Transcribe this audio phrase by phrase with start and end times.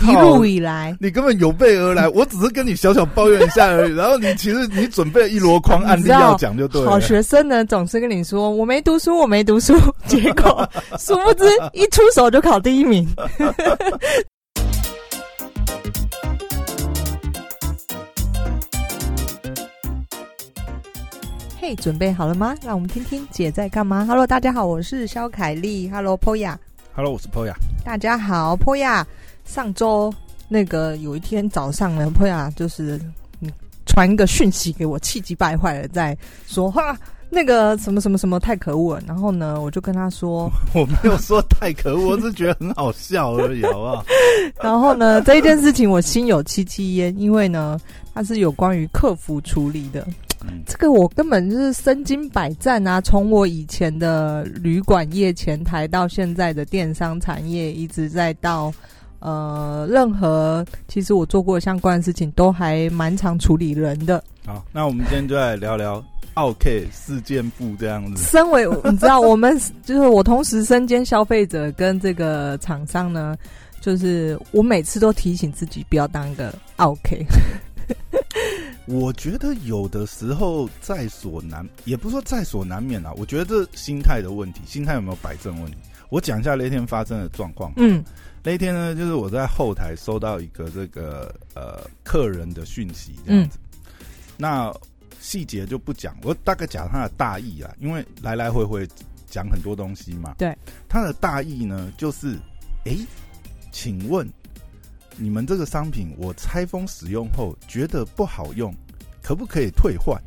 [0.00, 3.94] 一路以来，你根本有备而来， 我只是跟你小小抱怨一下而已。
[3.94, 6.90] 然后你其实你准备一箩筐 案例要讲就对了。
[6.90, 9.74] 好学生呢，总是跟你说我没读书，我没读书，
[10.06, 13.08] 结果 殊不知一出手就考第一名。
[21.60, 22.54] 嘿，准备好了吗？
[22.64, 24.04] 让我们听听姐在干嘛。
[24.06, 25.90] Hello，大家好，我是肖凯丽。
[25.90, 26.54] Hello，Poya。
[26.94, 27.52] Hello，我是 Poya。
[27.84, 29.04] 大家好，Poya。
[29.48, 30.12] 上周
[30.46, 33.00] 那个有一天早上呢，Poya 就是
[33.86, 36.16] 传一个讯息给我，气急败坏的在
[36.46, 36.94] 说话，
[37.30, 39.02] 那个什么什么什么太可恶了。
[39.06, 44.04] 然后呢，我就跟他说， 我没有说太可恶，我是觉得很好笑而已，好不好？
[44.62, 47.80] 然后呢，这一件事情我心有戚戚焉，因为呢，
[48.12, 50.06] 它是有关于客服处理的。
[50.66, 53.00] 这个我根本就是身经百战啊！
[53.00, 58.72] 从我以前的旅馆业前台，到现在的电商产业，一直在到。
[59.20, 64.22] 呃，任何其实我做过相关的事情，都还蛮常处理人的。
[64.46, 66.02] 好，那我们今天就来聊聊
[66.34, 68.22] 奥 K 事件部这样子。
[68.22, 73.36] 身为你知道，我们就是我同时身兼消费者跟这个厂商呢，
[73.80, 77.26] 就是我每次都提醒自己不要当一个奥 K。
[78.86, 83.12] 我觉得有的时候在所难，也不是说在所难免啊。
[83.16, 85.76] 我觉得这心态的问题，心态有没有摆正问题？
[86.08, 87.72] 我讲一下那天发生的状况。
[87.76, 88.02] 嗯。
[88.48, 93.58] 那天呢，就是我在后台收到一个这个呃客人的讯息这样子，
[94.38, 94.74] 那
[95.20, 98.88] 细节就不讲，我大概讲他的大意啊，因为来来回回
[99.26, 100.34] 讲很多东西嘛。
[100.38, 100.56] 对，
[100.88, 102.38] 他的大意呢，就是
[102.86, 102.96] 哎，
[103.70, 104.26] 请问
[105.18, 108.74] 你们这个商品我拆封使用后觉得不好用，
[109.22, 110.18] 可不可以退换？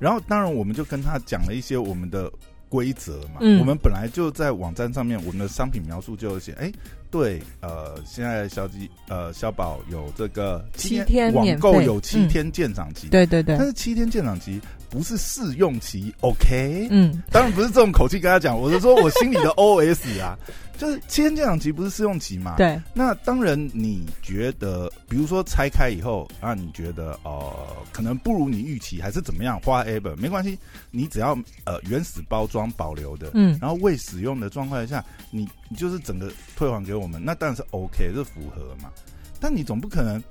[0.00, 2.32] 然后当然我们就跟他讲了一些我们的
[2.74, 6.72] 规则嘛，我们本来就在网站上面，我们的商品描述就有写，哎。
[7.10, 14.60] 对，呃，现在小鸡呃小宝有这个七天网购有七天鉴赏期，对对对，但是七天鉴赏期
[14.94, 16.86] 不是试用期，OK？
[16.88, 20.38] 嗯，当然不是这种口气跟他讲，我是说我心里的 OS 啊。
[20.76, 22.56] 就是七天鉴赏期不是试用期嘛？
[22.56, 22.80] 对。
[22.92, 27.52] 那当然，你觉得，比如说拆开以后，啊，你觉得呃，
[27.92, 29.58] 可能不如你预期，还是怎么样？
[29.60, 30.58] 花 ever 没关系，
[30.90, 38.90] 你只要呃原始包装保留的，嗯，然后未使用的状况下，你你就是整个退还给我们，那当然是 OK，是符合嘛。
[39.38, 40.22] 但你总不可能，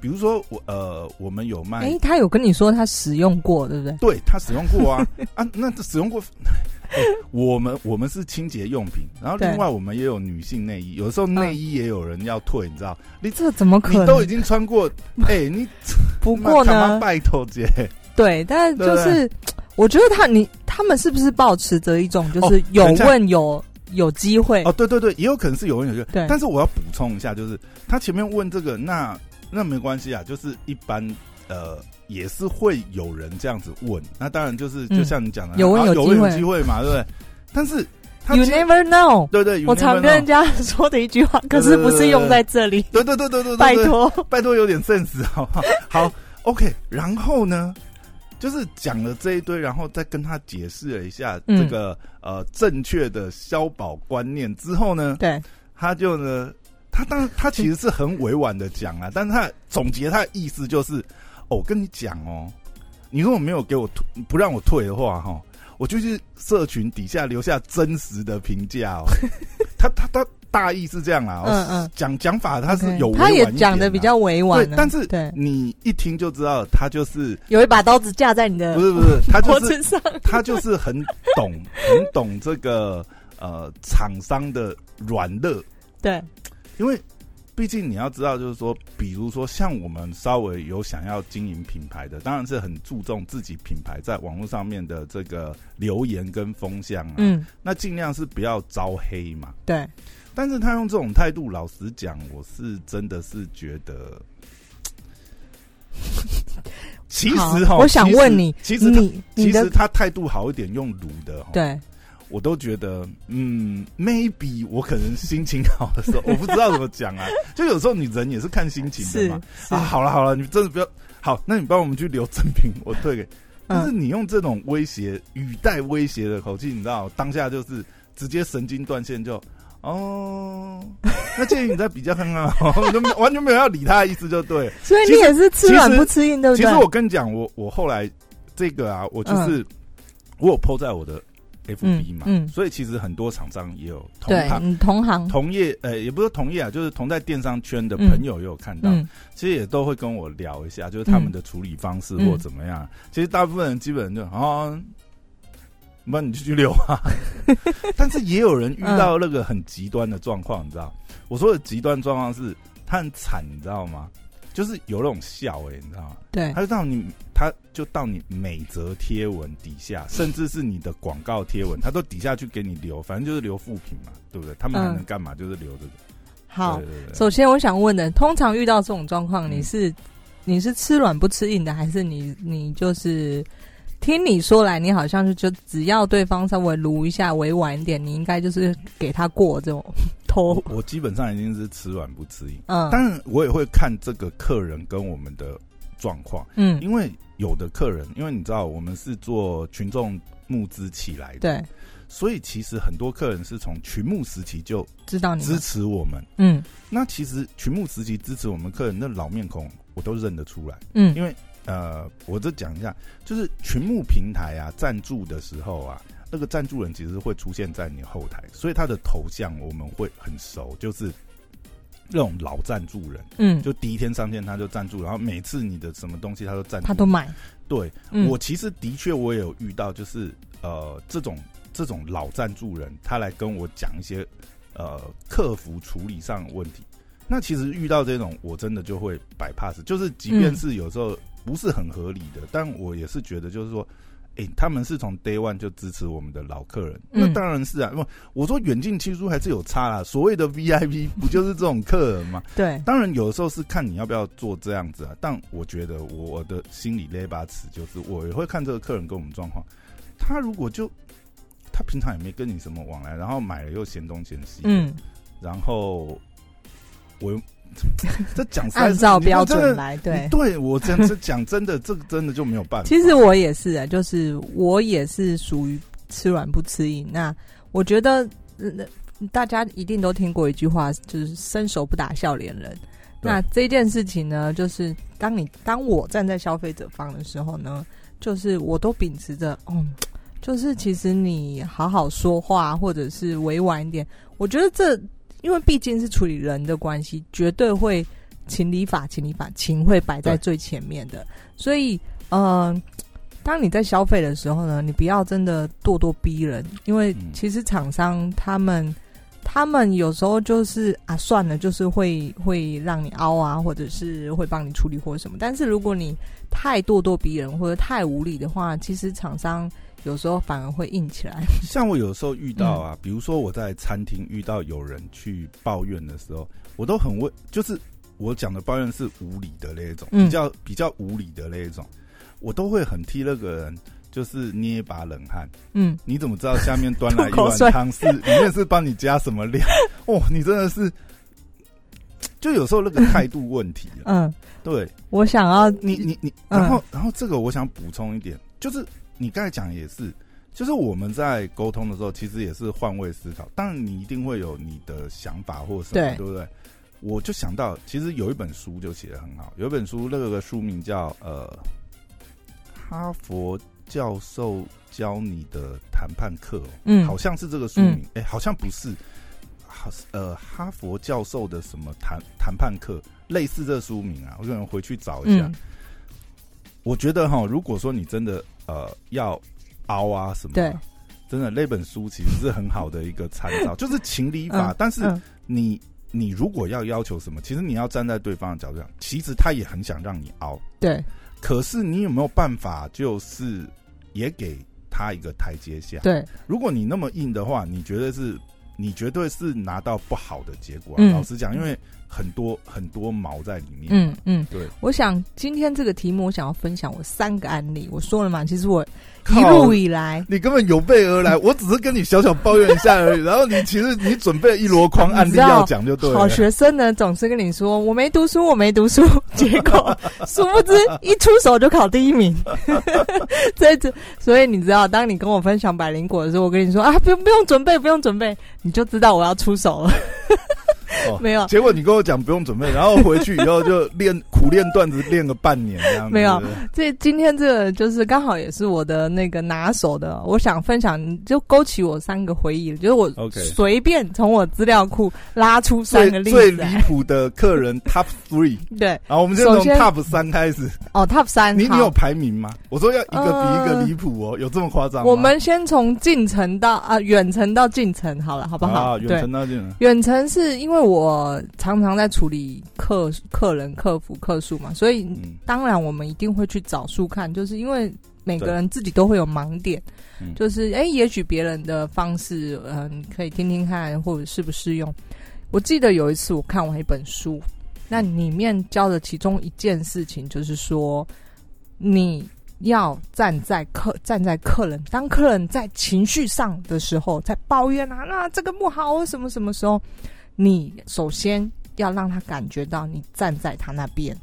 [0.00, 3.96] 比如说我呃，我们有卖，哎，他有跟你说他使用过，对不对？
[4.00, 6.22] 对他使用过啊 啊，那使用过。
[7.32, 12.96] 我们我们是清洁用品，然后另外我们也有女性内衣，有时候内衣也有人要退，你知道？
[13.20, 14.02] 你这怎么可能？
[14.02, 14.90] 你都已经穿过，
[15.28, 15.68] 哎，你
[16.18, 16.98] 不过呢？
[17.02, 17.68] 拜托姐，
[18.16, 19.30] 对，但就是
[19.76, 24.62] 我觉得他你他们是不是保持着一种就是有问有有机会？
[24.64, 26.06] 哦，对对对，也有可能是有问有机会。
[26.10, 29.14] 对，但是我要补充一下，就是他前面问这个，那
[29.50, 31.06] 那没关系啊，就是一般
[31.48, 31.78] 呃。
[32.08, 37.04] 也是会有人这样子问，那当然就是就像你讲的，有问有机会机会嘛，对不对？
[37.52, 37.80] 但是
[38.30, 42.80] you never know，对对，我常跟人家说的一句话，可是不是用在这里。
[42.90, 45.64] 对对对对对，拜托拜托，有点 sense 好不好？
[45.90, 46.12] 好
[46.44, 46.74] ，OK。
[46.88, 47.74] 然后呢，
[48.38, 55.38] 就是讲了这一堆，然后再跟他解释了一下这个呃正确的消保观念之后呢，对，
[55.76, 56.50] 他就呢，
[56.98, 61.04] 他当然他其实是很委婉的讲啊，但是他总结他的意思就是。
[61.50, 62.46] 哦，我跟你讲哦，
[63.08, 65.40] 你如果没有给我退，不让我退的话，哈，
[65.78, 69.04] 我就去社群底下留下真实的评价哦。
[69.78, 75.32] 他他他大意是这样啦，嗯嗯，讲讲法他是有，他也讲的比较委婉，对，但是对。
[75.34, 79.90] 你一听就知道他就是有一把刀子架在你的，不是不是，他就是
[80.22, 80.94] 他就是很
[81.34, 83.02] 懂很懂这个
[83.38, 85.64] 呃厂商的软肋，
[86.02, 86.22] 对，
[86.78, 86.98] 因为。
[87.56, 97.14] 毕竟你要知道，就是说，比如说像我们稍微有想要经营品牌的，当然是很注重自己品牌在网络上面的这个留言跟风向啊。
[97.16, 99.52] 嗯，那尽量是不要招黑嘛。
[99.66, 99.84] 对。
[100.36, 104.22] 但是他用这种态度，老实讲，我是真的是觉得，
[107.08, 111.76] 其实哈，我想问你，其实你其实他态度好一点，用卤的，对。
[112.30, 117.26] 我都觉得，嗯，maybe 我可能心情好的时候， 我不知道怎么讲啊。
[117.54, 119.40] 就有时候你人也是看心情的嘛。
[119.70, 120.86] 啊，好了好了，你真的不要
[121.20, 123.26] 好，那你帮我们去留赠品，我退给。
[123.66, 127.84] 但是你用这种威胁语带威胁的口气，你知道，当下就是
[128.16, 129.38] 直接神经断线，就
[129.82, 130.82] 哦，
[131.38, 132.50] 那建议你再比较看看，
[132.92, 134.70] 就完全没有要理他的意思，就对。
[134.82, 136.64] 所以你也是吃软不吃硬，对不对？
[136.64, 138.10] 其实我跟你讲，我我后来
[138.56, 139.64] 这个啊，我就是
[140.38, 141.22] 我有 PO 在我的。
[141.68, 148.90] FB 嘛，嗯，所以其实很多厂商也有同行、同行、同业，呃，也不是同业啊，就是同在电商圈的朋友也有看到，
[149.34, 152.88] 其实也都会跟我聊一下，就是他们的处理方式或怎么样。
[153.12, 154.76] 其实大部分人基本就啊，
[156.04, 156.98] 那你就去留啊。
[157.96, 160.92] 但是也有人遇到那个很极端的状况，你知道？
[161.28, 162.56] 我说的极端状况是
[162.86, 164.08] 他很惨，你知道吗？
[164.58, 166.16] 就是有那种笑哎，你知道吗？
[166.32, 174.52] 对，他就到你，他就到你每则贴文底下，甚至是你的广告贴文，他都底下去给你留，反正就是留副评嘛，对不对？
[174.58, 175.32] 他们还能干嘛？
[175.32, 175.90] 就是留这个。
[176.48, 176.82] 好，
[177.14, 179.94] 首先我想问的，通常遇到这种状况，你是
[180.44, 183.44] 你是吃软不吃硬的，还是你你就是
[184.00, 189.84] 听你说来，你好像是就只要对方稍微撸一下委婉一点，你应该就是给他过这种。
[190.36, 195.58] 我我基本上已经是吃软不吃硬，嗯，但是我也会看这个客人跟我们的
[195.98, 201.64] 状况，嗯，因为有的客人，因为你知道我们是做群众募资起来的，对，
[202.06, 211.34] 所以其实很多客人是从群募时期就知道你支持我们，嗯，那其实群募时期支持我们客人那老面孔我都认得出来，嗯，因为
[211.64, 212.94] 呃，我这讲一下，
[213.24, 216.00] 就是群募平台啊赞助的时候啊。
[216.30, 221.10] 那个赞助人其实会出现在你后台，所以他的头像我们会很熟，就是
[222.08, 223.24] 那种老赞助人。
[223.38, 227.32] 嗯，就第一天上线他就赞助，然后每次你的什么东西他都赞助，他都买。
[227.66, 227.90] 对，
[228.28, 230.30] 我其实的确我也有遇到，就是
[230.60, 231.38] 呃这种
[231.72, 234.26] 这种老赞助人，他来跟我讲一些
[234.74, 236.82] 呃客服处理上的问题。
[237.26, 243.86] 那其实遇到这种，我真的就会摆 pass，就是即便是有时候不是很合理的，但我也是觉得就是说。
[244.38, 247.90] 哎，他们是从 day one 就支持我们的老客人，那当然是啊。
[247.92, 250.02] 不，我说远近亲疏还是有差啦。
[250.04, 252.42] 所谓的 VIP 不就是这种客人吗？
[252.54, 255.16] 对，当然有的时候是看你要不要做这样子啊。
[255.20, 259.64] 但我觉得我的心里那把尺就是，我也会看这个客人跟我们状况。
[260.18, 260.88] 他如果就
[261.72, 264.94] 他平常也没跟你什么往来，然后买了又嫌东嫌西，嗯，
[265.40, 266.18] 然后
[267.20, 267.40] 我。
[268.34, 272.88] 这讲按照标准来，对对，我真是讲真的，这个真的就没有办法。
[272.88, 275.78] 其实我也是啊，就是我也是属于
[276.08, 277.08] 吃软不吃硬。
[277.12, 277.34] 那
[277.70, 278.28] 我觉得，
[279.30, 282.76] 大家一定都听过一句话，就是伸手不打笑脸人。
[283.20, 287.86] 那这件事情呢，就是当你当我站在消费者方的时候呢，
[288.20, 289.88] 就是我都秉持着，嗯，
[290.42, 294.06] 就是其实你好好说话，或者是委婉一点，
[294.36, 295.00] 我觉得这。
[295.42, 298.04] 因为毕竟是处理人的关系，绝对会
[298.46, 301.26] 情理法、情理法、情会摆在最前面的。
[301.56, 301.98] 所以，
[302.30, 302.82] 嗯，
[303.42, 308.94] 当你在消费的时候呢，你不要真的咄咄逼人，因为其实厂商他们
[309.44, 315.36] 他们有时候就是啊，算了，就是会会让你凹啊，或者是会帮你处理或者什么。
[315.40, 316.14] 但是如果你
[316.50, 319.70] 太咄咄逼人或者太无理的话，其实厂商。
[320.04, 321.44] 有时候反而会硬起来。
[321.62, 327.78] 像我有时候遇到啊，比如说我在餐厅遇到有人去抱怨的时候，我都很为，就是
[328.16, 331.84] 我讲的抱怨是无理的那一种，比较比较无理的那一种，
[332.40, 333.76] 我都会很替那个人
[334.10, 335.48] 就是捏一把冷汗。
[335.72, 339.66] 嗯，你怎么知道下面端来 一碗汤是里面是帮你加什么料？
[340.06, 340.90] 哦，你真的是，
[342.40, 343.88] 就有时候那个态度问题。
[344.06, 348.86] 嗯，对，我想要你你你，然后然后这个我想补充一点，就是。
[349.18, 350.12] 你刚才讲也是，
[350.54, 353.48] 就是我们在沟通的时候，其实也是换位思考。
[353.54, 356.46] 当然，你一定会有你的想法或什么，对不对？
[357.00, 361.58] 我就想到，其实有一本书就写的很好，有一本书，那个书名叫呃，
[362.74, 368.92] 哈佛教授教你的谈判课，嗯，好像是这个书名，哎，好像不是，
[369.66, 375.50] 好呃，哈佛教授的什么谈谈判课，类似这书名啊，我可能回去找一下。
[376.82, 379.40] 我觉得哈，如果说你真的呃要
[379.86, 380.74] 凹啊什么，对，
[381.28, 384.74] 真的那本书其实是很好的一个参照， 就是情理法。
[384.78, 385.02] 但是
[385.46, 385.80] 你
[386.10, 391.02] 你如果要要求什么，其实你要站在对方的角度上，其实他也很想让你凹，对。
[391.40, 393.64] 可是你有没有办法，就是
[394.12, 394.58] 也给
[394.90, 395.98] 他一个台阶下？
[396.00, 396.24] 对。
[396.46, 398.38] 如果你那么硬的话，你觉得是？
[398.80, 400.96] 你绝对是拿到不好的结果。
[401.10, 401.76] 老实讲，因为。
[402.08, 403.88] 很多很多毛在里面。
[403.90, 404.62] 嗯嗯，对。
[404.80, 407.88] 我想今天这个题目，我想要分享我三个案例。
[407.92, 408.84] 我说了嘛，其实我
[409.30, 413.22] 一路以来， 你根本有备而来，我只是跟你小小抱怨一下而已。
[413.22, 416.18] 然后你其实你准备了一箩筐案例要讲就对了。
[416.18, 419.02] 好学生呢，总是跟你说我没读书，我没读书，
[419.34, 419.96] 结果
[420.26, 420.72] 殊不知
[421.02, 422.34] 一出手就考第一名。
[423.54, 429.92] 这这，所以你知道，当你跟我分享百灵果的时候，我跟你说啊，不用不用准备，不用准备，你就知道我要出手了。
[431.20, 436.10] 没有，结果你跟我讲不用准备，然后回去以后就练苦练段子练个半年这样。
[436.10, 446.30] 没有，这今天这个就是刚好也是我的那个拿手的，我想分享，就勾起我三个回忆，就是我随便从我资料库拉出三个例子。
[446.30, 450.68] 最离谱的客人 Top Three， 对，然后我们就从 Top 三开始。
[450.92, 452.50] 哦，Top 三，你你有排名吗？
[452.68, 455.04] 我说要一个比一个离谱哦，有这么夸张？
[455.04, 458.92] 我们先从近程到啊远程到近程好了，好不好？
[458.94, 459.74] 啊，远程到近程。
[459.78, 465.08] 远程是因为我常常在处理客客人、客服、客诉嘛，所以
[465.44, 467.92] 当然我们一定会去找书看，就是因为
[468.24, 469.82] 每个人自己都会有盲点，
[470.36, 474.94] 就是哎，也许别人的方式，嗯，可以听听看或者适不适用。
[475.50, 477.40] 我记得有一次我看完一本书，
[477.88, 481.06] 那里面教的其中一件事情就是说，
[481.78, 482.28] 你
[482.58, 489.80] 要站在客站在客人，当客人在情绪上的时候，在抱怨啊，那这个不好，什么什么时候，
[490.40, 494.16] 你首先要让他感觉到你站在他那边。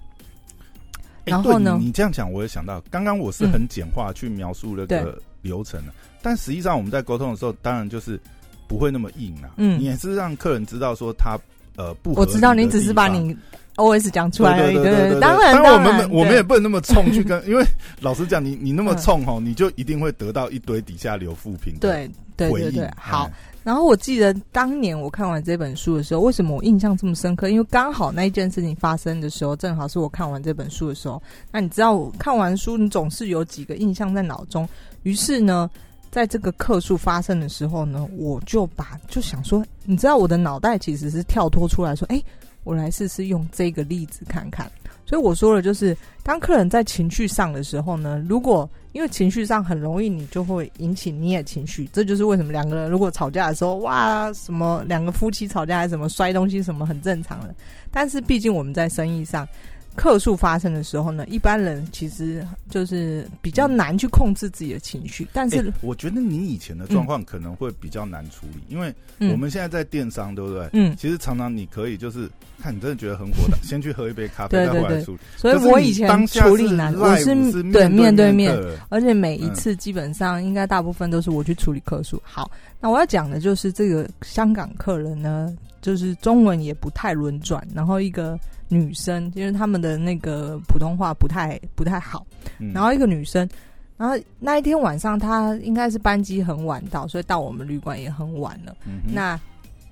[1.25, 8.19] 然后呢，你这样讲，我也想到，刚刚我是很简化去描述那个流程了，但实际上我们在沟通的时候，当然就是。
[8.67, 11.37] 不会那么硬啊，嗯，你也是让客人知道说他
[11.75, 13.37] 呃不，我知道你只是把你
[13.75, 17.65] O S 讲出来而已，对对对，当然，当然我们我们也不能那么冲去跟， 因为
[17.99, 23.29] 老实讲，你你那么冲吼，你就一定会得到一堆底下留负评，对对对对，好。
[23.63, 27.49] 然后我记得当年我看完这本书的时候，为什么我印象这么深刻？
[27.49, 31.21] 因为刚好那一件事情发生的时候，正好是我看完这本书的时候。
[31.51, 34.67] 那你知道，看完书你总是有几个印象在脑中，
[35.03, 35.69] 于是呢。
[36.11, 42.23] 在这个课数发生的时候呢，我就把就想说，你知道我的脑袋其实是跳脱出来说，哎，
[42.65, 44.69] 我来试试用这个例子看看。
[45.05, 51.87] 所以我说了，就是当客人在情绪上的时候呢，如果因为情绪上很容易，你就会引起你也情绪。
[51.93, 57.55] 这就是为什么两个人如果吵架的时候，哇，什么两个夫妻吵架还什么摔东西什么很正常的。
[57.91, 59.47] 但是毕竟我们在生意上。
[59.95, 65.27] 客诉发生的时候呢，一般人其实就是比较难去控制自己的情绪。
[65.31, 68.93] 但是，我觉得你以前的状况可能会比较难处理，因为
[69.31, 70.69] 我们现在在电商，对不对？
[70.73, 72.29] 嗯，其实常常你可以就是
[72.61, 75.19] 看你真的觉得很火的， 先去喝一杯咖啡再回来处理。
[75.37, 77.33] 所以我以前处理难，我是
[77.71, 78.55] 对面对面，
[78.89, 82.21] 而且每一次基本上应该大部分都是我去处理客诉。
[82.23, 88.37] 好，那我要讲的就是这个香港客人呢，就是中文也不太轮转，然后一个。
[88.67, 92.25] 女生，因为他们的那个普通话不太不太好，
[92.73, 93.47] 然后一个女生，
[93.95, 98.75] 然后那一天晚上她应该是班机很晚到，所以到我们旅馆也很晚了。
[99.13, 99.39] 那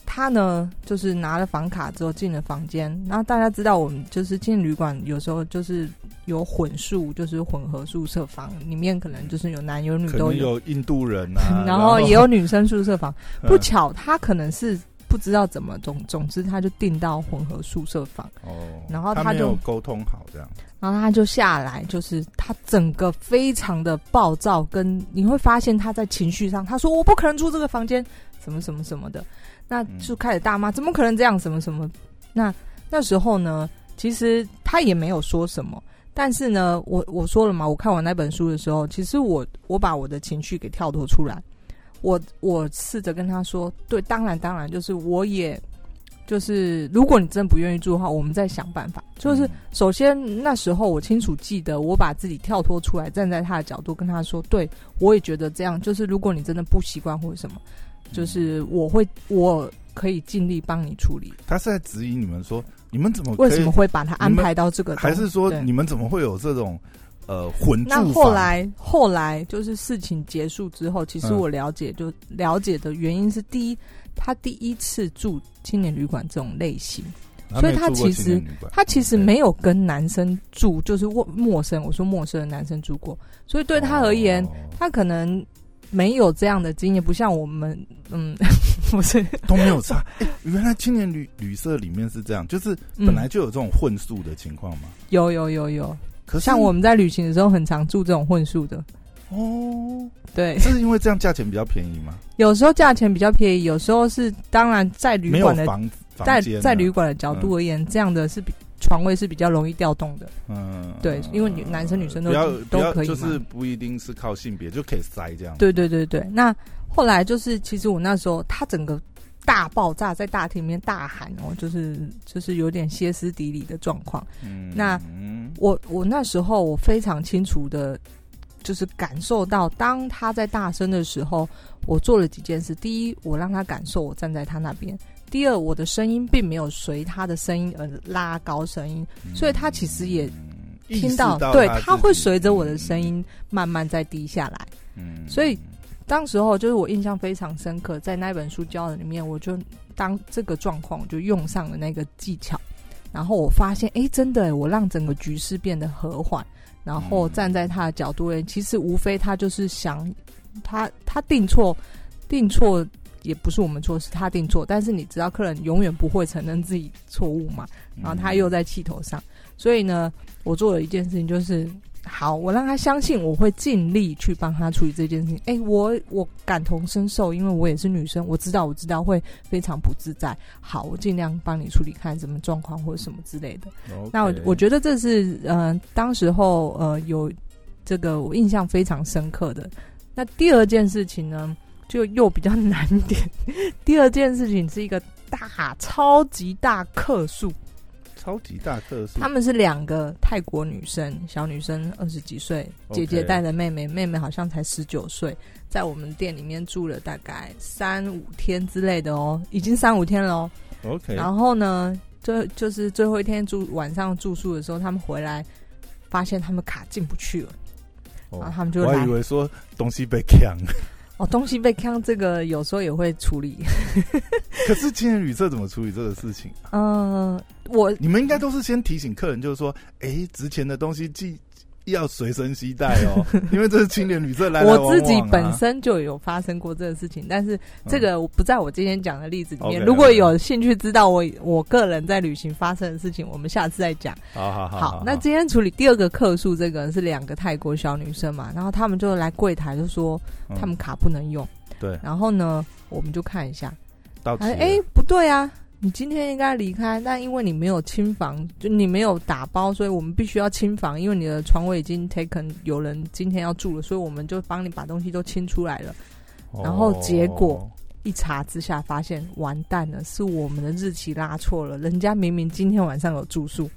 [0.06, 5.88] 她呢，就是拿了房卡之后进了房间，然后大家知道我们就是进旅馆，有时候就是
[6.26, 13.14] 有混宿，就是混合宿舍房，里面可能就是有男有女都有，印度人啊， 然后也有女生宿舍房。
[13.44, 14.80] 不巧，她可能是。
[15.14, 18.28] 不知道怎么总总之他就订到混合宿舍房。
[18.42, 18.50] 哦，
[18.90, 28.04] 然后他就沟通好这样，然后他就下来，就是他整个非常的暴躁，跟你会发现他在情绪上，他说我不可能住这个房间，
[28.44, 29.24] 什么什么什么的，
[29.68, 31.88] 那就开始大骂，怎么可能这样，什么什么？
[32.34, 32.52] 那
[32.90, 35.80] 那时候呢，其实他也没有说什么，
[36.12, 41.40] 但是呢，我我说了嘛，我看完那本书的时候，其实我我把我的情绪给跳脱出来。
[42.04, 45.60] 我我试着跟他说，对，当然当然，就是我也，
[46.28, 49.02] 就是如果你真不愿意住的话，我们再想办法。
[49.18, 54.70] 就是首先那时候我清楚记得，我把自己跳脱出来，站在他的角度跟他说，对
[55.00, 55.80] 我也觉得这样。
[55.80, 57.56] 就是如果你真的不习惯或者什么，
[58.12, 61.34] 就是我会我可以尽力帮你处理。
[61.48, 64.98] 他是在质疑你们说，你们怎么为什么会把他安排到这个？
[64.98, 66.78] 还是说你们怎么会有这种？
[67.26, 73.78] 呃，混那后来后来就是事情结束之后，其实我了解就了解的原因是，第一，
[74.16, 77.04] 他第一次住青年旅馆这种类型，
[77.60, 84.46] 所以他其实他其实没有跟男生住，就是陌陌生，我说陌生的男生住过，所以对他而言，
[84.78, 85.46] 他可能
[85.92, 88.36] 没有这样的经验，不像我们，嗯，
[88.92, 90.04] 不是都没有差。
[90.44, 94.90] 原来青年旅旅社里面是这样，就是本来就有这种混宿的情况吗？
[95.10, 95.96] 有有有有。
[96.40, 98.84] 像我们在旅行的时候，很常住这种混宿的。
[99.30, 102.14] 哦，对， 是因为这样价钱比较便宜吗？
[102.38, 105.90] 有时候价钱比较便宜，有时候是当然在旅馆的房
[106.24, 110.28] 在在旅馆的角度而言，这样的是比床位是比较容易调动的。
[110.48, 112.32] 嗯，对，因为女男生女生都
[112.70, 115.58] 都可以，就是不一定是靠性别就可以塞这样。
[115.58, 116.56] 对对对对，那
[116.88, 119.02] 后来就是其实我那时候他整个。
[119.46, 124.26] 大爆炸在大厅里面大喊哦，就是就是有点歇斯底里的状况。
[124.44, 125.00] 嗯，那
[125.58, 128.00] 我我那时候我非常清楚的，
[128.64, 131.48] 就是感受到当他在大声的时候，
[131.86, 132.74] 我做了几件事。
[132.76, 134.96] 第一，我让他感受我站在他那边；
[135.30, 140.30] 第二，我的声音并没有随他的声音而拉高声音，所以他其实也
[140.88, 144.68] 听到，对他会随着我的声音慢慢在低下来。
[144.96, 145.58] 嗯，所以
[146.06, 149.58] 当时候就是我印象非常深刻，在那本书教的里面，我就
[149.96, 152.60] 当这个状况就用上了那个技巧，
[153.12, 156.46] 然后我发现，哎，真的，我让整个局势变得和缓，
[156.84, 160.14] 然后站在他的角度，其实无非他就是想，
[160.64, 161.76] 他他定错，
[162.28, 162.86] 定错。
[163.24, 164.66] 也不是我们错，是他定错。
[164.66, 167.66] 但是你知道，客人永远不会承认自己错误嘛。
[167.96, 169.24] 然后他又在气头上，
[169.56, 170.12] 所以呢，
[170.44, 171.66] 我做了一件事情，就是
[172.06, 175.42] 好，我让他相信我会尽力去帮他处理这件事情。
[175.46, 180.38] 哎，我我感同身受，因为我也是女生，我知道我知道会非常不自在。
[180.62, 183.68] 好，我尽量帮你处理，看什么状况或者什么之类的。
[184.12, 187.32] 那我我觉得这是呃，当时候呃有
[187.86, 189.70] 这个我印象非常深刻的。
[190.14, 191.56] 那第二件事情呢？
[191.90, 193.22] 就又比较难点。
[193.86, 197.54] 第二件事情是一个大超级大客数，
[198.24, 199.20] 超级大特色。
[199.20, 205.36] 他们是两个泰国女生，小女生二十几岁，姐姐带着妹妹，妹妹好像才十九岁，
[205.68, 210.52] 在我们店里面住了大概三五天之类的哦，已经三五天了哦。
[210.84, 211.14] OK。
[211.16, 215.46] 然后呢，就就是最后一天住晚上住宿的时候，他们回来
[216.10, 217.50] 发现他们卡进不去了，
[218.32, 220.58] 然后他们就我还以为说东西被抢。
[221.18, 223.58] 哦，东西被坑，这个有时候也会处理。
[224.68, 226.52] 可是今天旅社怎么处理这个事情？
[226.72, 227.40] 嗯，
[227.70, 231.38] 我你们应该都是先提醒客人，就是说，哎，值钱的东西记。
[231.86, 239.84] 要随身携带哦， 因为这是青年旅社来我自己本身就有发生过这个事情，但是这个不在我今天讲的例子里面。
[239.84, 244.16] 如果有兴趣知道我我个人在旅行发生的事情，我们下次再讲。
[244.34, 244.80] 好好好。
[244.80, 250.20] 好，那今天处理第二个客诉，这个是两个泰国小女生嘛，然后他们就来柜台就说
[250.56, 251.48] 他们卡不能用。
[251.80, 252.00] 对。
[252.02, 253.74] 然后呢，我们就看一下。
[254.24, 255.52] 到哎，不对啊。
[255.84, 261.00] 你今天应该离开，但因为你没有清房，就你没有打包，所以我们必须要清房。
[261.00, 265.94] 因为你的床位已经 taken，有人今天要住了，所以我们就帮你把东西都清出来了。
[266.64, 267.70] 然后结果
[268.04, 271.78] 一查之下，发现完蛋了，是我们的日期拉错了。
[271.78, 273.70] 人家明明今天晚上有住宿，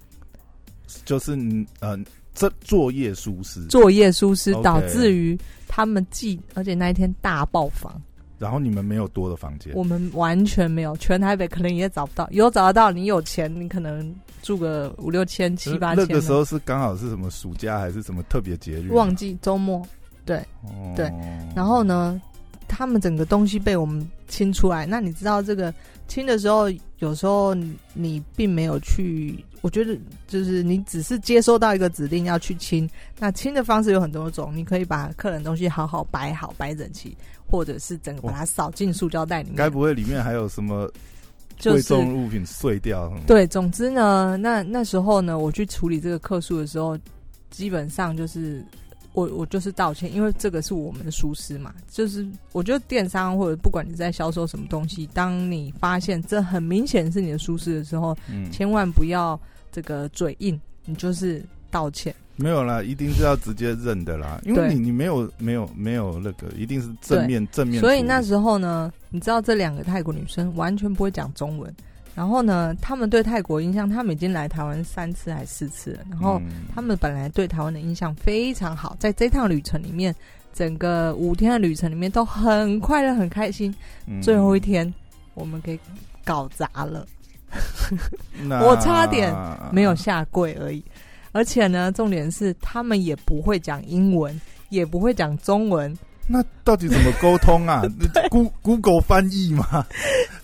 [1.04, 1.36] 就是
[1.80, 1.98] 呃，
[2.36, 8.00] 这作业疏失，作业疏失导致于他们记，而且那一天大爆房。
[8.38, 12.28] 然后你们没有多的房间，我们完全没有，全台北可能也找不到。
[12.30, 16.06] 有找得到，你有钱，你可能住个五六千、七八千。
[16.06, 18.92] 那个时候是刚好是什么暑假还是什么特别节日？
[18.92, 19.82] 旺季周末，
[20.24, 20.42] 对
[20.94, 21.10] 对。
[21.54, 22.20] 然后呢，
[22.68, 24.86] 他们整个东西被我们清出来。
[24.86, 25.72] 那你知道这个
[26.08, 27.54] 清的时候，有时候
[27.94, 32.88] 你并没有去，我觉得就是你只是接收到一个指令要去清。
[33.18, 37.16] 那清的方式有很多种，你可以把客人东西好好摆好，摆整齐。
[37.48, 40.90] 或者是整个把它扫进塑胶袋里面，该不会里面还有什么
[41.62, 43.08] 贵重物品碎掉？
[43.24, 46.98] 对，总之呢，那那时候呢，我去处理这个客数的时候，
[47.48, 48.64] 基本上就是
[49.16, 51.74] 我我就是道歉，因为这个是我们的疏失嘛。
[51.88, 59.40] 就是我觉得电商或者不管你在销售什么东西，当你发现这很明显是你的疏失的时候，嗯，千万不要
[59.72, 62.14] 这个嘴硬，你就是道歉。
[62.38, 67.80] 没有啦，一定是要直接认的啦，因为你你没有没有没有那个，一定是正面正面。
[67.80, 71.74] 所以那时候呢，你知道这两个泰国女生完全不会讲中文，
[72.16, 76.40] 然后呢，他们对泰国印象，他们已经来台湾三次还是四次了，然后
[76.74, 80.14] 他们本来对台湾的印象非常好，在这趟旅程里面，
[80.54, 83.72] 整个五天的旅程里面都很快乐很开心，
[84.22, 84.92] 最后一天
[85.34, 85.78] 我们给
[86.24, 87.06] 搞砸了，
[88.62, 89.30] 我差点
[89.70, 90.82] 没有下跪而已。
[91.32, 95.94] 而且呢，重点是他们也不会讲英文，也不会讲中文。
[96.26, 97.82] 那到底怎么沟通啊？
[98.30, 99.86] Go Google 翻译吗？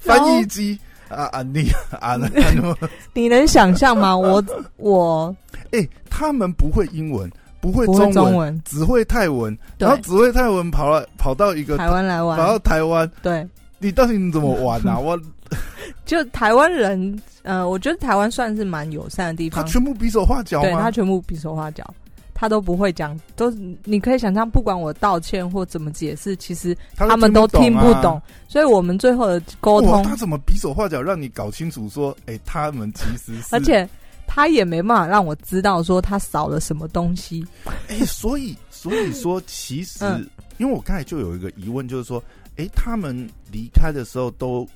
[0.00, 0.78] 翻译机
[1.14, 1.68] 啊啊你
[2.00, 2.28] 啊那
[3.14, 4.16] 你能想象吗？
[4.16, 4.42] 我
[4.76, 5.34] 我
[5.72, 13.10] 哎，他们不会英文，不会中文，只会泰文，然后只会泰文跑了跑到一个台湾来玩，跑到台湾。
[13.22, 13.46] 对，
[13.78, 14.98] 你到底怎么玩啊？
[15.00, 15.18] 我
[16.04, 17.20] 就台湾人。
[17.44, 19.64] 呃，我觉得台湾算是蛮友善的地方。
[19.64, 21.84] 他全部比手画脚对他全部比手画脚，
[22.42, 23.48] 他都不会讲，都
[23.84, 28.20] 你可以想象，不管我道歉或怎么解释，其实他们都听不懂。
[28.48, 31.88] 所以我们最后的沟通，他怎么比手画脚让你搞清楚？
[31.88, 33.88] 说，哎，他们其实是，而且
[34.26, 37.46] 他也没办法让我知道说他少了什么东西。
[37.86, 40.04] 哎，所以所以说，其实
[40.58, 42.20] 因为我刚才就有一个疑问，就是说，
[42.56, 43.16] 哎，他们
[43.52, 44.66] 离开的时候都。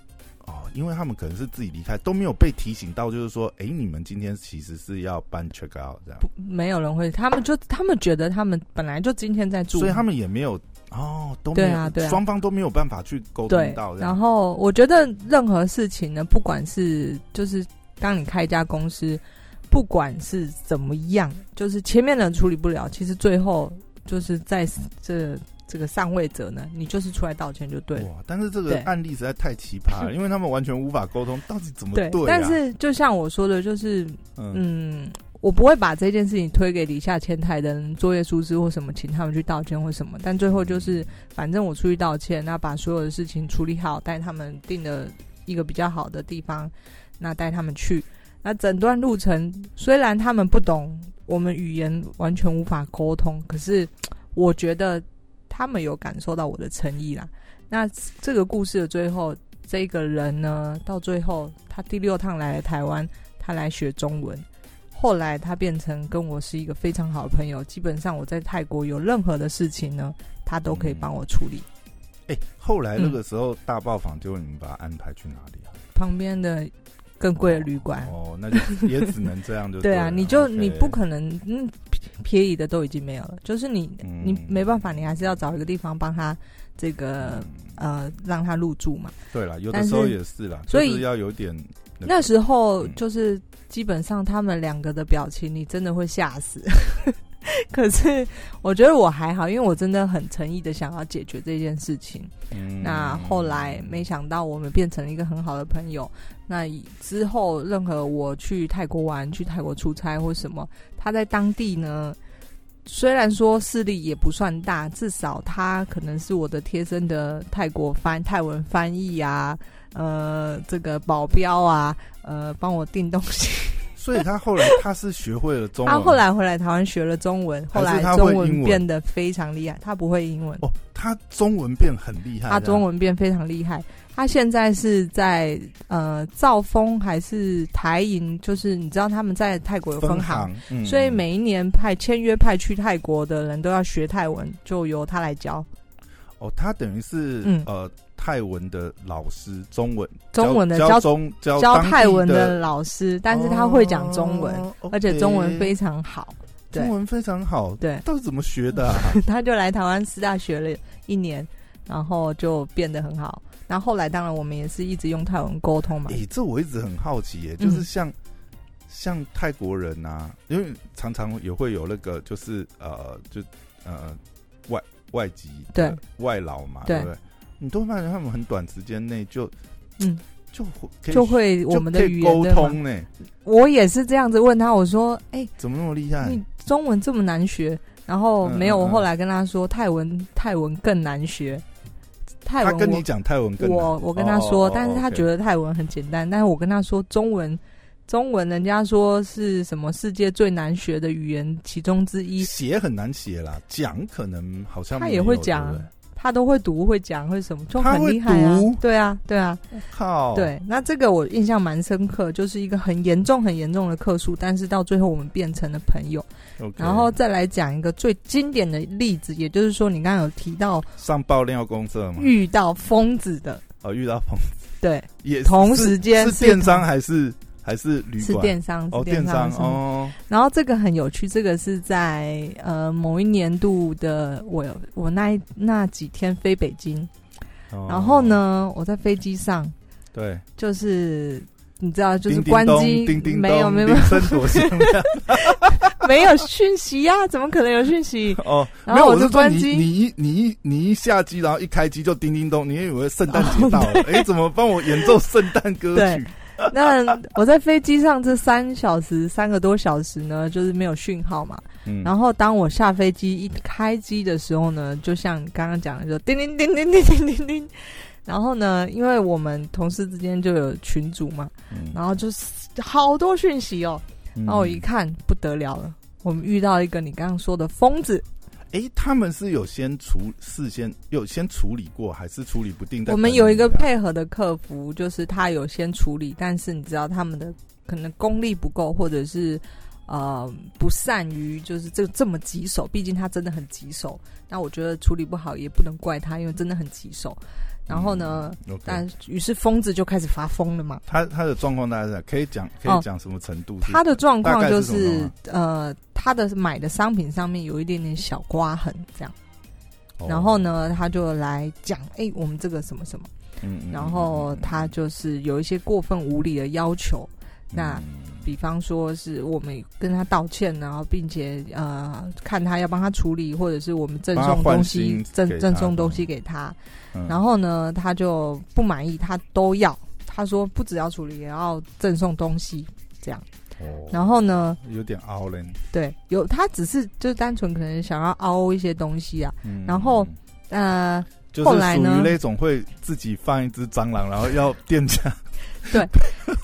[0.46, 6.20] 哦，因为他们可能是自己离开，都没有被提醒到，就是说，哎，你们今天其实是要搬 check out 这样。
[6.20, 10.58] 不，没有人会，他们就他们觉得他们本来就今天在住，所以他们也没有
[10.92, 13.94] 哦，都对啊，对，双方都没有办法去沟通到。
[13.96, 17.66] 然后我觉得任何事情呢，不管是就是
[17.98, 19.18] 当你开一家公司，
[19.68, 23.72] 不管是怎么样，就是前面的处理不了，其实最后
[24.04, 24.64] 就是在
[25.02, 28.06] 这这个上位者呢，你就是出来道歉就对了。
[28.06, 28.14] 哇！
[28.26, 32.10] 但是这个案例实在太奇葩了， 因为他们完全无法沟通，到底怎么对？
[32.26, 35.10] 但是就像我说的，就是嗯。
[35.42, 40.18] 我不会把这件事情推给底下前台的人，作业疏失或什么，请他们去道歉或什么。
[40.22, 45.06] 但最后就是，反正我出去道歉，那把所有的事情处理好，带他们定了
[45.44, 46.68] 一个比较好的地方，
[47.18, 48.02] 那带他们去。
[48.42, 53.86] 那整段路程虽然他们不懂我们语言，完全无法沟通，可是
[54.34, 55.00] 我觉得
[55.56, 57.26] 他们有感受到我的诚意啦。
[57.66, 57.88] 那
[58.20, 59.34] 这个故事的最后，
[59.66, 64.38] 这个人呢，到最后他第六趟来了台湾，他来学中文。
[64.92, 70.14] 后来他变成跟我是一个非常好的朋友，基本上我在泰国有任何的事情呢，
[70.44, 71.62] 他都可以帮我处理。
[72.28, 75.72] 哎，后来那个时候大爆房，就你们把他安排去哪里啊？
[75.94, 76.68] 旁边的
[77.18, 78.06] 更贵的旅馆。
[78.12, 81.68] 哦，那就也只能这样就对啊，你就你不可能嗯
[82.22, 83.90] 便宜的都已经没有了，就是你
[84.24, 86.36] 你没办法，你还是要找一个地方帮他
[86.76, 87.42] 这个
[87.76, 89.10] 呃让他入住嘛。
[89.32, 91.56] 对了，有的时候也是啦，所以要有点
[91.98, 93.40] 那时候就是。
[93.68, 96.62] 基本上他们两个的表情，你真的会吓死。
[97.70, 98.26] 可是
[98.62, 102.22] 我觉得我还好，因为我真的很诚意的想要解决这件事情。
[102.82, 106.10] 那后来没想到我们变成了一个很好的朋友。
[106.46, 106.64] 那
[107.00, 112.14] 之后任何我去泰国玩、去泰国出差或什么，他在当地呢，
[112.84, 119.58] 虽然说势力也不算大，至少他可能是我的贴身的泰国翻泰文翻译啊。
[119.92, 123.48] 呃，这个保镖啊，呃，帮我订东西。
[124.06, 125.92] 所以他后来他是学会了中文。
[125.92, 129.76] 他后来回来台湾学了中文，后来中文变得非常厉害。
[129.82, 132.48] 他不会英文哦，他中文变很厉害。
[132.48, 133.82] 他中文变非常厉害。
[134.14, 138.38] 他现在是在呃兆丰还是台银？
[138.38, 145.64] 就是你知道他们在泰国有分行，所以每一年派签约派去泰国的人都要学泰文，就由他来教。
[146.38, 147.90] 哦，他等于是呃。
[148.26, 154.52] 泰文的老师，中文中文的教中教泰文的老师，但是他会讲中文，
[154.90, 156.34] 而且中文非常好，
[156.72, 158.92] 中文非常好，对，到底怎么学的？
[159.28, 161.46] 他就来台湾师大学了一年，
[161.86, 163.40] 然后就变得很好。
[163.68, 166.10] 然后后来，当然我们也是一直用泰文沟通嘛。
[166.10, 168.12] 诶，这我一直很好奇，耶，就是像
[168.88, 173.40] 像泰国人呐，因为常常也会有那个，就是呃，就
[173.84, 174.16] 呃
[174.68, 177.16] 外外籍对外劳嘛，对不对？
[177.58, 179.50] 你都会发现他们很短时间内就，
[180.00, 180.18] 嗯，
[180.52, 183.00] 就会就会我们的语言沟通呢。
[183.44, 186.28] 我也是这样子问他，我说：“哎，怎么那么厉害？
[186.28, 191.60] 你中文这么难学？”然后没有，我后来跟他说泰文，泰文更难学。
[192.44, 196.28] 泰文，他跟你讲泰文更我我跟他说，但是他觉得泰文很简单。
[196.28, 197.58] 但是我跟他说中文，
[198.06, 205.76] 中文人家说是什么世界最难学的语言其中之一，写很难写啦，讲可能好像他也会讲。
[206.18, 208.58] 他都会读、会讲、会什么，就很厉害啊！
[208.80, 209.56] 对啊，对啊，
[209.92, 210.34] 靠！
[210.34, 216.24] 对，那这个我印象蛮深刻，就是一个很严重、很严重的客诉，但是到最后我们变成了朋友。
[216.76, 222.18] 然后再来讲一个最经典的例子，也就是说，你刚刚有提到上爆料公社吗？
[222.20, 227.32] 遇到疯子的哦，遇到疯子，对，也同时间是电商还是？
[227.66, 230.08] 还是旅是电商哦，电商哦。
[230.28, 236.96] 然后这个很有趣，这个是在呃某一年度的我我那那几天飞北京，
[237.88, 239.68] 然后呢我在飞机上，
[240.12, 241.42] 对，就是
[241.80, 243.88] 你知道就是关机，没有没有
[246.06, 247.26] 没有讯息呀？
[247.26, 248.32] 怎么可能有讯息？
[248.46, 254.02] 哦，然后我就关机，你一你一你一下机，然后一开机就叮叮咚，你以为圣诞节到了？
[254.06, 256.24] 哎，怎么帮我演奏圣诞歌曲？
[256.72, 261.58] 那我在飞机上这三小时三个多小时呢，就是没有讯号嘛。
[262.04, 267.68] 然后当我下飞机一开机的时候呢，就像刚刚讲的，就叮叮叮叮叮叮叮叮。
[268.24, 271.48] 然后呢，因为我们同事之间就有群组嘛，
[271.94, 272.44] 然后就是
[272.80, 274.00] 好多讯息哦。
[274.34, 278.22] 然后我一看不得了了，我们遇到一个你刚刚说的疯子。
[278.76, 283.02] 哎，他们是有先处事先有先处理过，还是处理不定？
[283.06, 287.50] 我们有一个配合的客服，就是他有先处理，但是你知道他们的
[287.86, 289.58] 可能功力不够，或者是
[290.04, 294.20] 呃不善于就是这这么棘手，毕竟他真的很棘手。
[294.46, 297.34] 那我觉得处理不好也不能怪他，因为真的很棘手。
[297.86, 298.52] 然后呢？
[298.84, 301.00] 但于是疯子就开始发疯了嘛。
[301.06, 303.78] 他他的状况大概是可以讲可以讲什么程度？
[303.80, 309.32] 他的状况就是呃，他的买的商品上面有一点点小刮痕，这样。
[310.28, 313.26] 然后呢，他就来讲，哎，我们这个什么什么，
[313.62, 317.28] 嗯，然后他就是有一些过分无理的要求，
[317.70, 318.00] 那
[318.46, 326.72] 比方说是我们跟他道歉，然后并且呃，看他要帮他处理，或者是我们赠送东西，赠赠送东西给他，
[327.28, 332.86] 然后呢，他就不满意，他都要，他说不只要处理，也要赠送东西，
[333.20, 333.42] 这样。
[334.12, 334.78] 然后呢？
[334.90, 335.60] 有点凹嘞。
[335.90, 339.52] 对，有他只是就单纯可能想要凹一些东西啊。
[339.84, 340.24] 然后
[340.68, 345.20] 呃，就是属于那种会自己放一只蟑螂，然后要店家。
[345.92, 346.08] 对，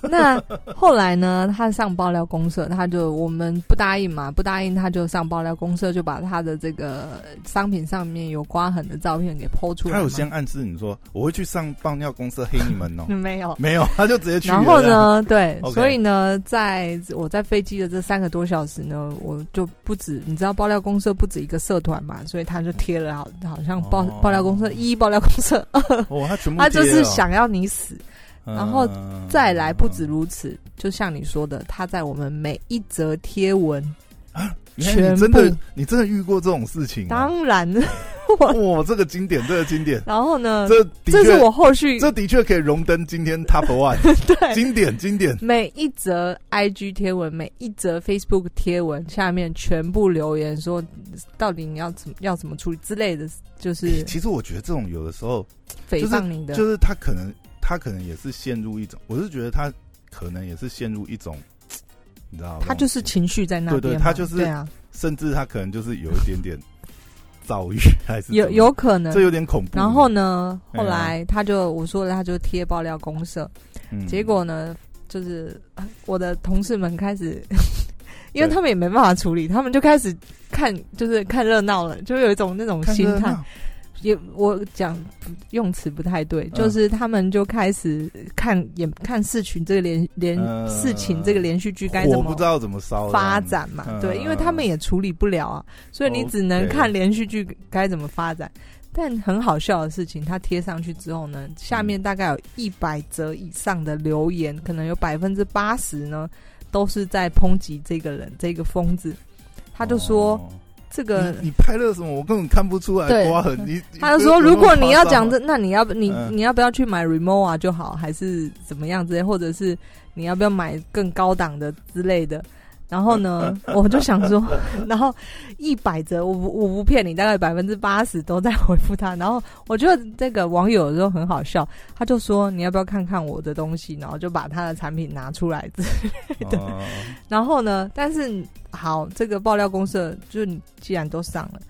[0.02, 0.42] 那
[0.74, 1.52] 后来呢？
[1.56, 9.94] 他上爆料公社，他就我们不答应嘛，不答应他就上爆料公社，就把他的这个商品上面有刮痕的照片给剖出来。
[9.94, 13.04] 他有先暗示你说我会去上爆料公社黑你们哦？
[13.12, 14.48] 没有，没有，他就直接去。
[14.48, 15.22] 然后呢？
[15.28, 27.96] 对，所以呢，在我在飞机的这三个多小时呢，我就不止你知道爆料公社不止一个社团嘛，所以他就贴了好好像爆爆料公社一爆料公社二，哦，他全部 他就是想要你死。
[28.44, 28.88] 然后
[29.28, 33.82] 再来，不止如此，就像你说的，他在我们每一则贴文
[34.32, 37.06] 啊，全真的，你真的遇过这种事情？
[37.06, 37.72] 当然，
[38.40, 40.02] 哇，这个经典，这个经典。
[40.06, 43.96] 然后呢，这这是我后续，这的确可以荣登今天 Top One。
[44.26, 45.36] 对，经典，经典。
[45.40, 50.82] 每一则 IG 贴文，每一则 Facebook 贴文下面全部留言说，
[51.38, 53.28] 到底你要怎么要怎么处理之类的，
[53.58, 54.02] 就是。
[54.04, 55.46] 其实我觉得这种有的时候
[55.88, 57.32] 诽谤你的，就是他可能。
[57.62, 59.72] 他可能也是陷入一种，我是觉得他
[60.10, 61.38] 可能也是陷入一种，
[62.28, 62.66] 你知道吗？
[62.68, 66.58] 他就是情绪在那边，对对，他就是对啊，甚至他可能就是有一点点
[67.46, 69.70] 躁郁，还是有有可能，这有点恐怖。
[69.78, 73.48] 然后呢，后来他就我说了，他就贴爆料公社，
[74.06, 74.76] 结果呢，
[75.08, 75.58] 就是
[76.04, 77.42] 我的同事们开始，
[78.34, 80.14] 因为他们也没办法处理，他们就开始
[80.50, 83.34] 看，就是看热闹了，就有一种那种心态。
[84.02, 84.98] 也我讲
[85.50, 90.36] 用词不太对，就是他们就开始看也看事情这个连连
[90.68, 93.86] 事情这个连续剧该怎么不知道怎么烧发展嘛？
[94.00, 98.50] 对，因为他们也处理不了啊，所以你只能看连续剧该怎么发展。
[98.92, 106.28] 但很好笑的事情，他贴上去之后呢，下面大概有一百则以上的留言，可能有百分之八十呢
[106.70, 109.14] 都是在抨击这个人这个疯子。
[109.72, 110.40] 他就说。
[110.92, 112.12] 这个你拍了什么？
[112.12, 113.58] 我根本看不出来刮痕。
[113.66, 119.76] 你他就说，如果你要讲这，那你要不你你要不要去买 Remova 就好，还是怎么样之类，或者是
[120.14, 122.44] 你要不要买更高档的之类的？
[122.92, 124.46] 然后呢， 我就想说，
[124.86, 125.14] 然后
[125.56, 129.16] 一百折，我我不骗你，大概百分之八十都在回复他。
[129.16, 133.94] 然后我觉得这个网友有时候很好笑，他就说你要不要看看我的东西？
[133.94, 136.60] 然后就把他的产品拿出来之类的。
[137.30, 141.62] 然后呢，但是好，这个爆料公社就是你既然都上了，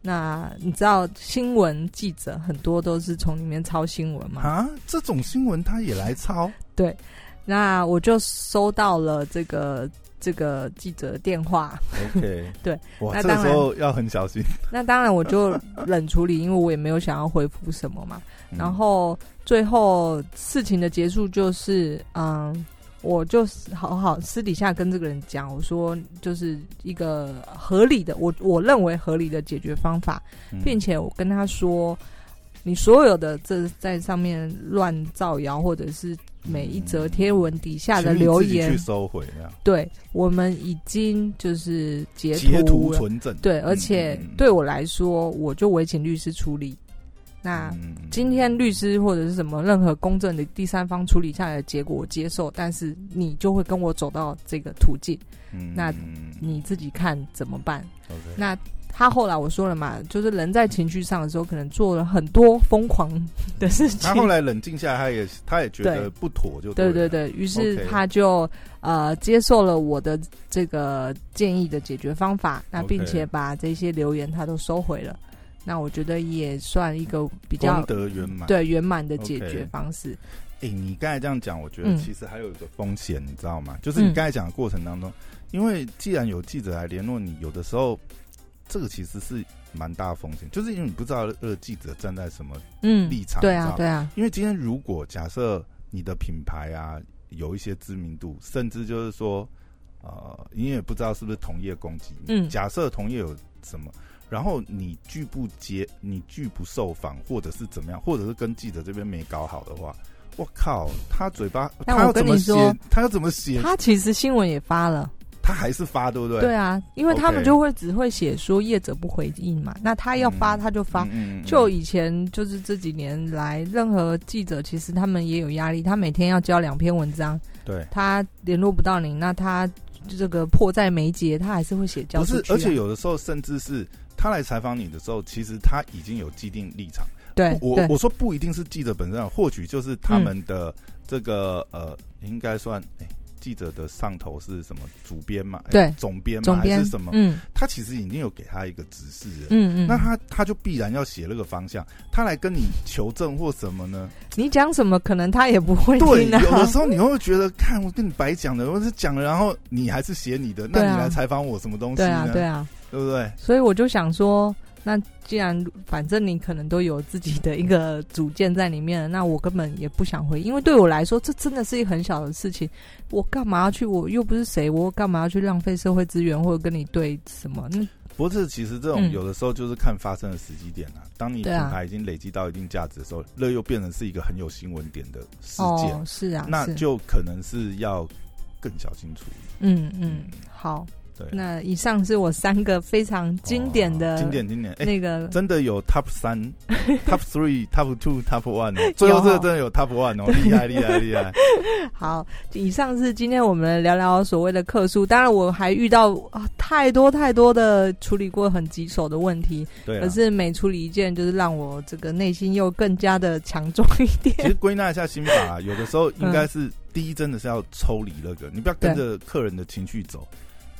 [0.00, 4.40] 那你知道新闻记者很多都是从里面抄新闻吗？
[4.40, 6.50] 啊，这种新闻他也来抄？
[6.74, 6.96] 对，
[7.44, 9.86] 那我就收到了这个。
[10.20, 11.80] 这个记者电话
[12.14, 14.42] ，OK， 对，那这时候要很小心。
[14.70, 18.20] 那当然，我就冷处理，因为我也没有想要回复什么嘛。
[18.56, 22.66] 然后最后事情的结束就是，嗯，
[23.00, 30.22] 我就好好私底下跟这个人讲，我说就是一个合理的，我我认为合理的解决方法，
[30.62, 31.98] 并且我跟他说，
[32.62, 36.16] 你所有的这在上面乱造谣或者是。
[36.44, 39.52] 每一则贴文底下的留言，去收回啊！
[39.62, 43.36] 对，我们已经就是截图存证。
[43.42, 46.76] 对，而且对我来说，我就委请律师处理。
[47.42, 47.74] 那
[48.10, 52.50] 今天律师或者是什么任何公正的第三方处理下来的结果，我接受。
[52.50, 55.18] 但是你就会跟我走到这个途径，
[55.74, 55.92] 那
[56.40, 57.84] 你自己看怎么办？
[58.36, 58.56] 那。
[58.92, 63.10] 他后来我说了嘛，就是人在情绪上的时候，可能做了很多疯狂
[63.58, 64.00] 的事情。
[64.00, 68.50] 他后来冷静下来，他也他也觉得不妥，就对对对，于是他就
[68.80, 75.18] 呃接受了我的这个建议的解决方法，那并且把这些留言他都收回了。
[75.64, 80.14] 那我觉得也算一个比较得圆满，对圆满的解决方式。
[80.60, 83.78] 哎，你刚才这样讲，我觉得其实还有一个风险，你知道吗？
[83.80, 85.10] 就是你刚才讲的过程当中，
[85.52, 87.98] 因为既然有记者来联络你，有的时候。
[88.70, 94.08] 这个其实是蛮大的风险，就是因为你不知道呃记者站在什么立场，对啊，对啊。
[94.14, 96.98] 因为今天如果假设你的品牌啊
[97.30, 99.46] 有一些知名度，甚至就是说
[100.02, 103.92] 呃你也不知道是不是同业攻击，嗯，假设同业有什么，
[104.30, 109.94] 然后你拒不接，你拒不受访，或者是怎么样，或者是跟记者这边没搞好的话，
[110.36, 112.52] 我靠，他嘴巴他要怎么写？
[112.88, 113.60] 他要怎么写？
[113.60, 115.10] 他其实新闻也发了。
[115.50, 116.40] 他还是发，对不对？
[116.40, 121.06] 对啊，因为他们就会只会写说业者不回应嘛，那他要发他就发。
[121.44, 129.68] 就以前就是这几年来，任何记者其实他们也有压力，他每天要交两篇文章，对，他联络不到你，那他
[130.06, 132.20] 这个迫在眉睫，他还是会写交。
[132.20, 133.84] 不是，而且有的时候甚至是
[134.16, 137.04] 他来采访你的时候，其实他已经有既定立场。
[137.34, 140.72] 对，我我说不一定是记者本身，或许就是他们的
[141.08, 143.06] 这个呃，应该算哎。
[143.40, 144.82] 记者的上头是什么？
[145.04, 145.62] 主编嘛？
[145.70, 146.54] 对，总编嘛？
[146.56, 147.10] 还是什么？
[147.14, 149.46] 嗯，他其实已经有给他一个指示了。
[149.50, 151.84] 嗯嗯，那他他就必然要写那个方向。
[152.12, 154.08] 他来跟你求证或什么呢？
[154.36, 162.28] 你讲什么，可能他也不会对，有的时候你会觉得，看我跟你白讲的，我是讲了，然后你还是写你的，那你来采访我什么东西呢？
[162.32, 163.30] 对啊，对不对？
[163.36, 164.54] 所以我就想说。
[164.82, 172.68] 那既然反正你可能都有自己的一个主见在里面了，那我根本也不想回，因为对我来说，这真的是一个很小的事情。
[173.10, 173.84] 我干嘛要去？
[173.84, 177.68] 我又不是谁，我干嘛要去浪费社会资源或者跟你对什么？
[177.70, 181.04] 那不是，其实这种有的时候就是看发生的时机点啊。
[181.16, 186.06] 当你品牌已经累积到一定价值的时候，那又变成是一个很有新闻点的事件。
[186.06, 188.06] 是啊，那就可能是要
[188.60, 189.36] 更小心处理。
[189.60, 190.86] 嗯嗯，好。
[191.32, 196.38] 那以上是我三个非常经典的经典经典那个真的有 top 三
[197.06, 201.32] top three top two top one 哦，最后这个真的有 top one 哦，厉害厉害厉害！
[201.92, 214.34] 好，以上是今天我们聊聊所谓的客诉，当然我还遇到啊太多太多的处理过很棘手的问题，对，可是每处理一件，就是让我这个内心又更加的强壮一点。
[214.38, 220.26] 其实归纳一下心法， 有的时候应该是第一，真的是要抽离那个，你不要跟着客人的情绪走。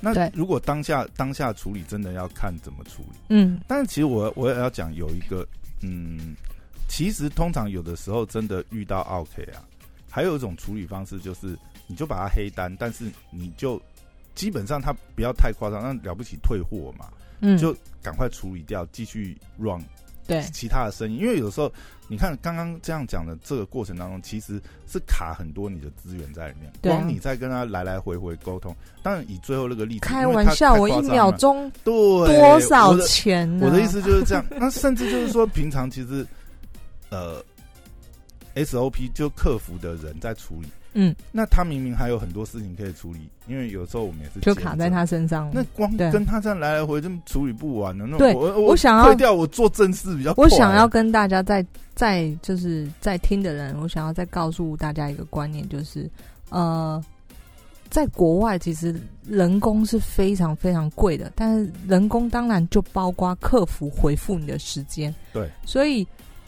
[0.00, 3.18] 那如果当下当下处理，真的要看怎么处理。
[3.28, 5.46] 嗯，但是其实我我也要讲有一个，
[5.82, 6.34] 嗯，
[6.88, 9.62] 其实通常有的时候真的遇到 OK 啊，
[10.10, 13.80] 还有一种处理方式就是，你就把它黑单，但是你就
[14.34, 17.10] 基本上它不要太夸张，那了不起退货嘛，
[17.40, 19.82] 嗯，就赶快处理掉，继续 run。
[20.30, 21.72] 对其他的声音，因为有时候
[22.06, 26.72] 你看刚刚这样讲的这个过程当中，其实是卡很多你的资源在里面。
[26.80, 33.48] 光你在跟他来来回回沟通，当然以最后那个例子，开玩笑，我一秒钟对多少钱？
[33.60, 34.44] 我的意思就是这样。
[34.56, 36.24] 那甚至就是说，平常其实
[37.10, 37.44] 呃
[38.54, 40.68] ，SOP 就客服的人在处理。
[40.92, 45.48] 嗯，那他明明还有很多事情可以处理，因为有时候我们也是就卡在他身上。
[45.54, 48.06] 那光跟他这样来来回，这么处理不完的。
[48.06, 50.34] 那对，我我想要掉我做正事比较。
[50.36, 56.10] 我想要跟大家在在就是在听的人，我想要再告诉大家一个观念，就是
[56.48, 57.00] 呃，
[57.88, 58.92] 在国外其实
[59.28, 65.14] 人工是非常非常贵的，但是人工当然就包括客服回复你的时间。
[65.32, 66.04] 对，所以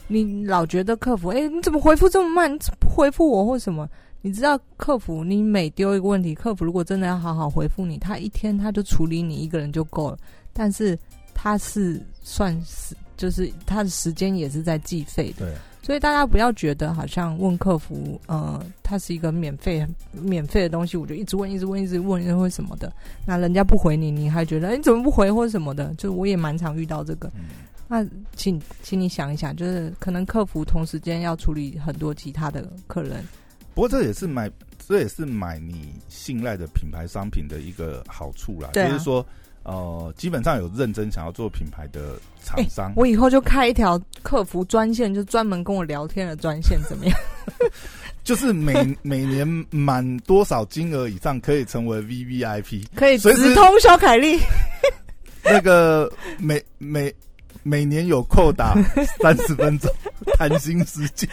[0.07, 2.53] 你老觉得客服，哎，你怎么回复这么慢？
[2.53, 3.87] 你怎么不回复我或什么？
[4.25, 10.17] 你知道客服，你每丢一个问题，客服如果真的要好好回复你，他一天他就处理你一个人就够了。
[10.53, 10.97] 但是
[11.33, 15.45] 他是算是，就是他的时间也是在计费的。
[15.45, 22.89] 对，所以大家不要觉得好像问客服，呃，它是一个免费免费的东西，我就一直问，一直问，一直问，一直问什么的，
[23.25, 25.93] 那人家不回你，你还觉得哎，你怎么不回或者什么的？
[25.95, 27.29] 就我也蛮常遇到这个。
[27.89, 28.07] 那
[28.37, 33.21] 请请你想一想，就是可能客服同时间要处理很多其他的客人。
[33.73, 34.49] 不过这也是买，
[34.87, 38.69] 这也是买你信赖的品牌商品的一个好处啦。
[38.73, 39.25] 就是说，
[39.63, 47.17] 呃，基本上有认真想要做品牌的厂商，我以后就开一条客服专线，就专门跟我聊天的专线，怎么样？
[48.23, 54.39] 就是每每年满多少金额以上可以成为 V V I P，可以直通小凯丽。
[55.43, 57.13] 那个每每。
[57.61, 58.73] 每年有扣打
[59.21, 59.89] 三十分钟
[60.37, 61.29] 谈心时间，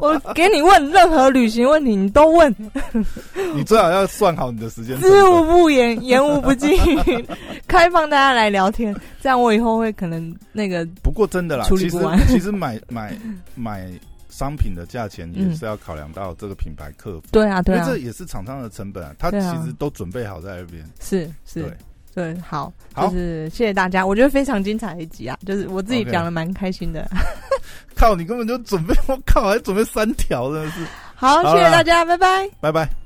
[0.00, 2.54] 我给你问任何旅行问题，你都问。
[3.54, 6.78] 你最好要算好你的时间，知无不言，言无不尽，
[7.66, 10.86] 开放大家来聊天，这样我以后会可能那个。
[11.02, 13.16] 不过真的啦，其实其实买买
[13.54, 13.90] 买
[14.28, 17.22] 商品的价钱也是要考量到这个品牌客服。
[17.30, 20.84] 对啊，对啊，这也是厂商的成本啊，他其实都准备好在那边。
[21.00, 21.76] 是是。
[22.14, 27.08] 对，好，就是谢谢大家，我觉得非常精彩一集啊，就是我自己讲的蛮开心的。
[27.96, 30.84] 靠，你根本就准备，我靠，还准备三条，真的是。
[31.14, 33.01] 好，谢谢大家，拜拜，拜拜。